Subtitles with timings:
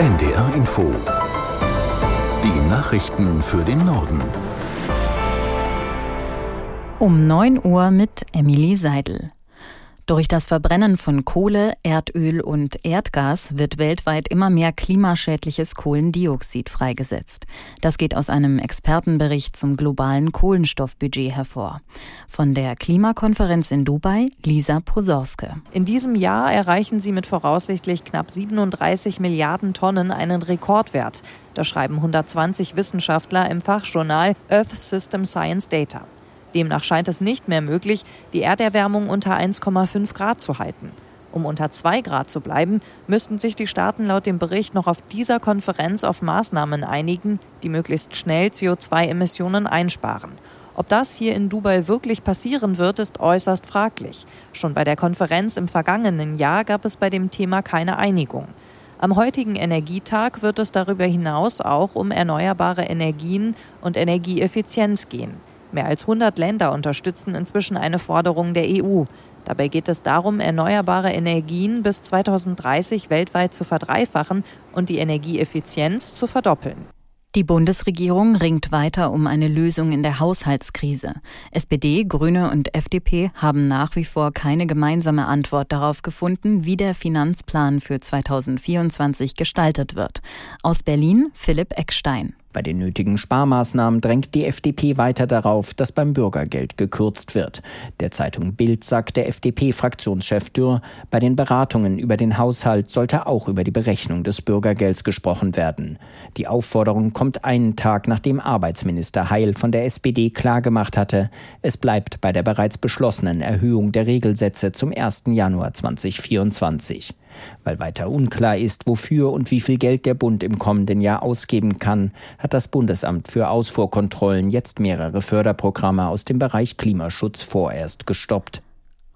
[0.00, 0.94] NDR Info.
[2.42, 4.22] Die Nachrichten für den Norden.
[6.98, 9.30] Um 9 Uhr mit Emily Seidel.
[10.10, 17.46] Durch das Verbrennen von Kohle, Erdöl und Erdgas wird weltweit immer mehr klimaschädliches Kohlendioxid freigesetzt.
[17.80, 21.80] Das geht aus einem Expertenbericht zum globalen Kohlenstoffbudget hervor.
[22.26, 25.62] Von der Klimakonferenz in Dubai, Lisa Prosorske.
[25.70, 31.22] In diesem Jahr erreichen sie mit voraussichtlich knapp 37 Milliarden Tonnen einen Rekordwert.
[31.54, 36.04] Das schreiben 120 Wissenschaftler im Fachjournal Earth System Science Data.
[36.54, 40.92] Demnach scheint es nicht mehr möglich, die Erderwärmung unter 1,5 Grad zu halten.
[41.32, 45.00] Um unter 2 Grad zu bleiben, müssten sich die Staaten laut dem Bericht noch auf
[45.02, 50.32] dieser Konferenz auf Maßnahmen einigen, die möglichst schnell CO2-Emissionen einsparen.
[50.74, 54.26] Ob das hier in Dubai wirklich passieren wird, ist äußerst fraglich.
[54.52, 58.46] Schon bei der Konferenz im vergangenen Jahr gab es bei dem Thema keine Einigung.
[58.98, 65.34] Am heutigen Energietag wird es darüber hinaus auch um erneuerbare Energien und Energieeffizienz gehen.
[65.72, 69.04] Mehr als 100 Länder unterstützen inzwischen eine Forderung der EU.
[69.44, 76.26] Dabei geht es darum, erneuerbare Energien bis 2030 weltweit zu verdreifachen und die Energieeffizienz zu
[76.26, 76.86] verdoppeln.
[77.36, 81.14] Die Bundesregierung ringt weiter um eine Lösung in der Haushaltskrise.
[81.52, 86.92] SPD, Grüne und FDP haben nach wie vor keine gemeinsame Antwort darauf gefunden, wie der
[86.92, 90.22] Finanzplan für 2024 gestaltet wird.
[90.64, 92.34] Aus Berlin Philipp Eckstein.
[92.52, 97.62] Bei den nötigen Sparmaßnahmen drängt die FDP weiter darauf, dass beim Bürgergeld gekürzt wird.
[98.00, 103.46] Der Zeitung Bild sagt der FDP-Fraktionschef Dürr, bei den Beratungen über den Haushalt sollte auch
[103.46, 105.98] über die Berechnung des Bürgergelds gesprochen werden.
[106.36, 111.30] Die Aufforderung kommt einen Tag nachdem Arbeitsminister Heil von der SPD klargemacht hatte,
[111.62, 115.24] es bleibt bei der bereits beschlossenen Erhöhung der Regelsätze zum 1.
[115.28, 117.14] Januar 2024.
[117.64, 121.78] Weil weiter unklar ist, wofür und wie viel Geld der Bund im kommenden Jahr ausgeben
[121.78, 128.62] kann, hat das Bundesamt für Ausfuhrkontrollen jetzt mehrere Förderprogramme aus dem Bereich Klimaschutz vorerst gestoppt.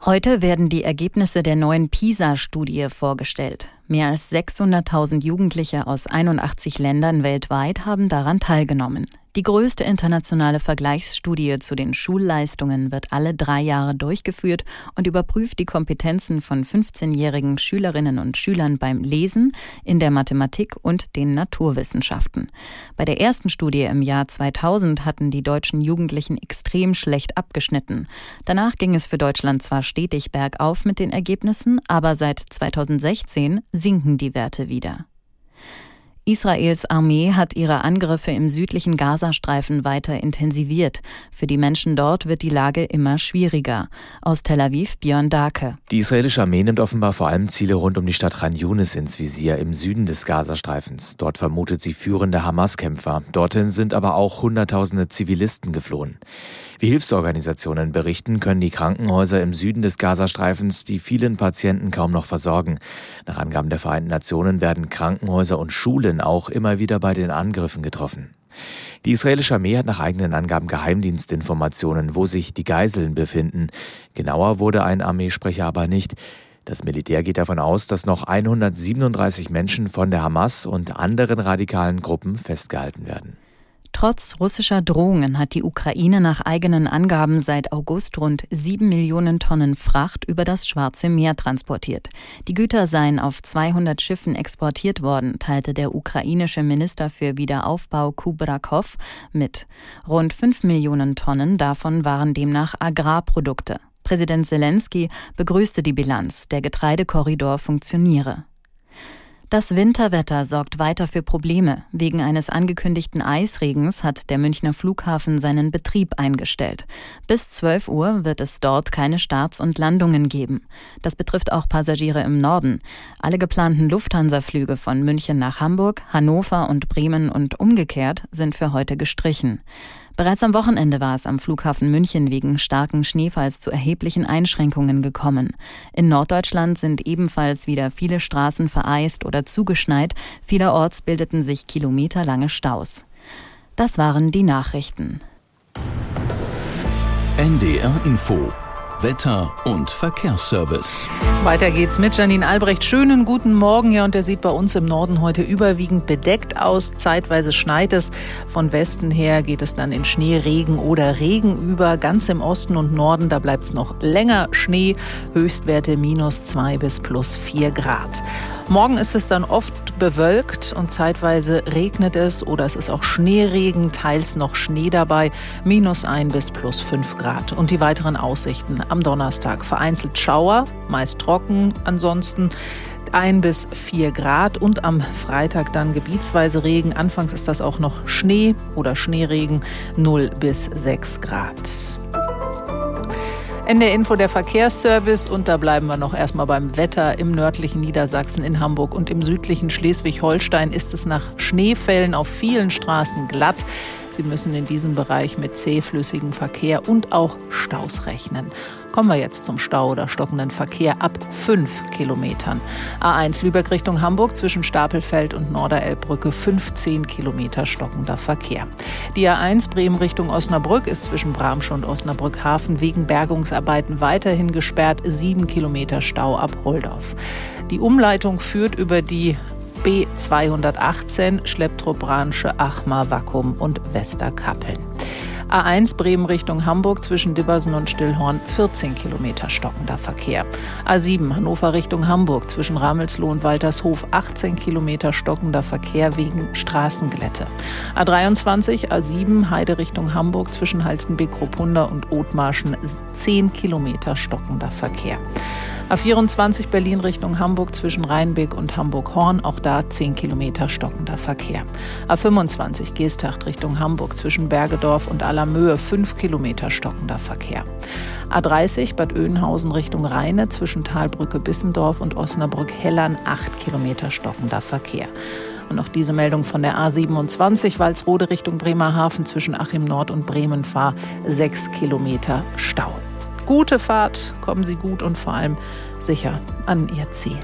[0.05, 3.69] Heute werden die Ergebnisse der neuen PISA-Studie vorgestellt.
[3.87, 9.07] Mehr als 600.000 Jugendliche aus 81 Ländern weltweit haben daran teilgenommen.
[9.37, 14.65] Die größte internationale Vergleichsstudie zu den Schulleistungen wird alle drei Jahre durchgeführt
[14.95, 19.51] und überprüft die Kompetenzen von 15-jährigen Schülerinnen und Schülern beim Lesen,
[19.83, 22.47] in der Mathematik und den Naturwissenschaften.
[22.97, 28.07] Bei der ersten Studie im Jahr 2000 hatten die deutschen Jugendlichen extrem schlecht abgeschnitten.
[28.45, 34.17] Danach ging es für Deutschland zwar stetig bergauf mit den Ergebnissen, aber seit 2016 sinken
[34.17, 35.07] die Werte wieder.
[36.27, 41.01] Israels Armee hat ihre Angriffe im südlichen Gazastreifen weiter intensiviert.
[41.31, 43.91] Für die Menschen dort wird die Lage immer schwieriger.
[44.23, 45.77] Aus Tel Aviv Björn Dake.
[45.91, 49.19] Die israelische Armee nimmt offenbar vor allem Ziele rund um die Stadt Khan Yunis ins
[49.19, 51.19] Visier im Süden des Gazastreifens.
[51.19, 53.23] Dort vermutet sie führende Hamas-Kämpfer.
[53.33, 56.17] Dorthin sind aber auch Hunderttausende Zivilisten geflohen.
[56.79, 62.25] Wie Hilfsorganisationen berichten, können die Krankenhäuser im Süden des Gazastreifens die vielen Patienten kaum noch
[62.25, 62.79] versorgen.
[63.27, 67.83] Nach Angaben der Vereinten Nationen werden Krankenhäuser und Schulen auch immer wieder bei den Angriffen
[67.83, 68.35] getroffen.
[69.05, 73.69] Die israelische Armee hat nach eigenen Angaben Geheimdienstinformationen, wo sich die Geiseln befinden.
[74.15, 76.15] Genauer wurde ein Armeesprecher aber nicht.
[76.65, 82.01] Das Militär geht davon aus, dass noch 137 Menschen von der Hamas und anderen radikalen
[82.01, 83.37] Gruppen festgehalten werden.
[84.05, 89.75] Trotz russischer Drohungen hat die Ukraine nach eigenen Angaben seit August rund sieben Millionen Tonnen
[89.77, 92.11] Fracht über das Schwarze Meer transportiert.
[92.47, 98.99] Die Güter seien auf 200 Schiffen exportiert worden, teilte der ukrainische Minister für Wiederaufbau Kubrakov
[99.33, 99.67] mit.
[100.07, 103.81] Rund fünf Millionen Tonnen davon waren demnach Agrarprodukte.
[104.03, 108.45] Präsident Zelensky begrüßte die Bilanz, der Getreidekorridor funktioniere.
[109.51, 111.85] Das Winterwetter sorgt weiter für Probleme.
[111.93, 116.87] Wegen eines angekündigten Eisregens hat der Münchner Flughafen seinen Betrieb eingestellt.
[117.27, 120.63] Bis 12 Uhr wird es dort keine Starts und Landungen geben.
[121.03, 122.79] Das betrifft auch Passagiere im Norden.
[123.21, 128.97] Alle geplanten Lufthansa-Flüge von München nach Hamburg, Hannover und Bremen und umgekehrt sind für heute
[128.97, 129.61] gestrichen.
[130.17, 135.57] Bereits am Wochenende war es am Flughafen München wegen starken Schneefalls zu erheblichen Einschränkungen gekommen.
[135.93, 140.15] In Norddeutschland sind ebenfalls wieder viele Straßen vereist oder zugeschneit.
[140.43, 143.05] Vielerorts bildeten sich kilometerlange Staus.
[143.75, 145.21] Das waren die Nachrichten.
[147.37, 148.53] NDR Info
[149.05, 151.07] Wetter- und Verkehrsservice.
[151.43, 152.83] Weiter geht's mit Janine Albrecht.
[152.83, 153.93] Schönen guten Morgen.
[153.93, 156.95] Ja, und der sieht bei uns im Norden heute überwiegend bedeckt aus.
[156.95, 158.11] Zeitweise schneit es.
[158.49, 161.99] Von Westen her geht es dann in Schnee, Regen oder Regen über.
[161.99, 164.97] Ganz im Osten und Norden, da bleibt es noch länger Schnee.
[165.35, 168.23] Höchstwerte minus zwei bis plus vier Grad.
[168.69, 173.93] Morgen ist es dann oft bewölkt und zeitweise regnet es oder es ist auch Schneeregen,
[173.93, 175.33] teils noch Schnee dabei,
[175.65, 177.53] minus ein bis plus fünf Grad.
[177.53, 182.49] Und die weiteren Aussichten am Donnerstag vereinzelt Schauer, meist trocken, ansonsten
[183.13, 186.95] ein bis vier Grad und am Freitag dann gebietsweise Regen.
[186.95, 189.61] Anfangs ist das auch noch Schnee oder Schneeregen
[189.97, 191.61] 0 bis 6 Grad.
[193.67, 197.19] Ende Info der Verkehrsservice und da bleiben wir noch erstmal beim Wetter.
[197.19, 202.71] Im nördlichen Niedersachsen, in Hamburg und im südlichen Schleswig-Holstein ist es nach Schneefällen auf vielen
[202.71, 203.57] Straßen glatt.
[204.15, 208.47] Sie müssen in diesem Bereich mit zähflüssigem Verkehr und auch Staus rechnen.
[208.93, 212.61] Kommen wir jetzt zum Stau oder stockenden Verkehr ab 5 Kilometern.
[213.01, 218.69] A1 Lübeck Richtung Hamburg zwischen Stapelfeld und Norderelbbrücke 15 Kilometer stockender Verkehr.
[219.17, 225.03] Die A1 Bremen Richtung Osnabrück ist zwischen Bramsch und Osnabrück Hafen wegen Bergungsarbeiten weiterhin gesperrt.
[225.05, 227.17] 7 Kilometer Stau ab Holdorf.
[227.73, 229.37] Die Umleitung führt über die
[229.85, 234.79] B218 Schlepptruppbranche Achmar, Wackum und Westerkappeln.
[235.51, 240.47] A1 Bremen Richtung Hamburg zwischen Dibbersen und Stillhorn 14 Kilometer stockender Verkehr.
[240.87, 247.47] A7 Hannover Richtung Hamburg zwischen Ramelsloh und Waltershof 18 Kilometer stockender Verkehr wegen Straßenglätte.
[247.95, 252.75] A23 A7 Heide Richtung Hamburg zwischen Halstenbeek-Kruppunda und Othmarschen
[253.13, 255.19] 10 Kilometer stockender Verkehr.
[255.91, 261.65] A24 Berlin Richtung Hamburg zwischen Rheinbeck und Hamburg-Horn, auch da 10 Kilometer stockender Verkehr.
[262.09, 267.65] A25 Geesthacht Richtung Hamburg zwischen Bergedorf und Allermöhe 5 Kilometer stockender Verkehr.
[268.31, 275.07] A30 Bad Oeynhausen Richtung Rheine zwischen Talbrücke Bissendorf und Osnabrück-Hellern 8 Kilometer stockender Verkehr.
[275.69, 280.95] Und noch diese Meldung von der A27 Walsrode Richtung Bremerhaven zwischen Achim Nord und Bremenfahr
[281.27, 282.93] 6 Kilometer Stau.
[283.47, 285.57] Gute Fahrt, kommen Sie gut und vor allem
[286.01, 287.39] sicher an Ihr Ziel.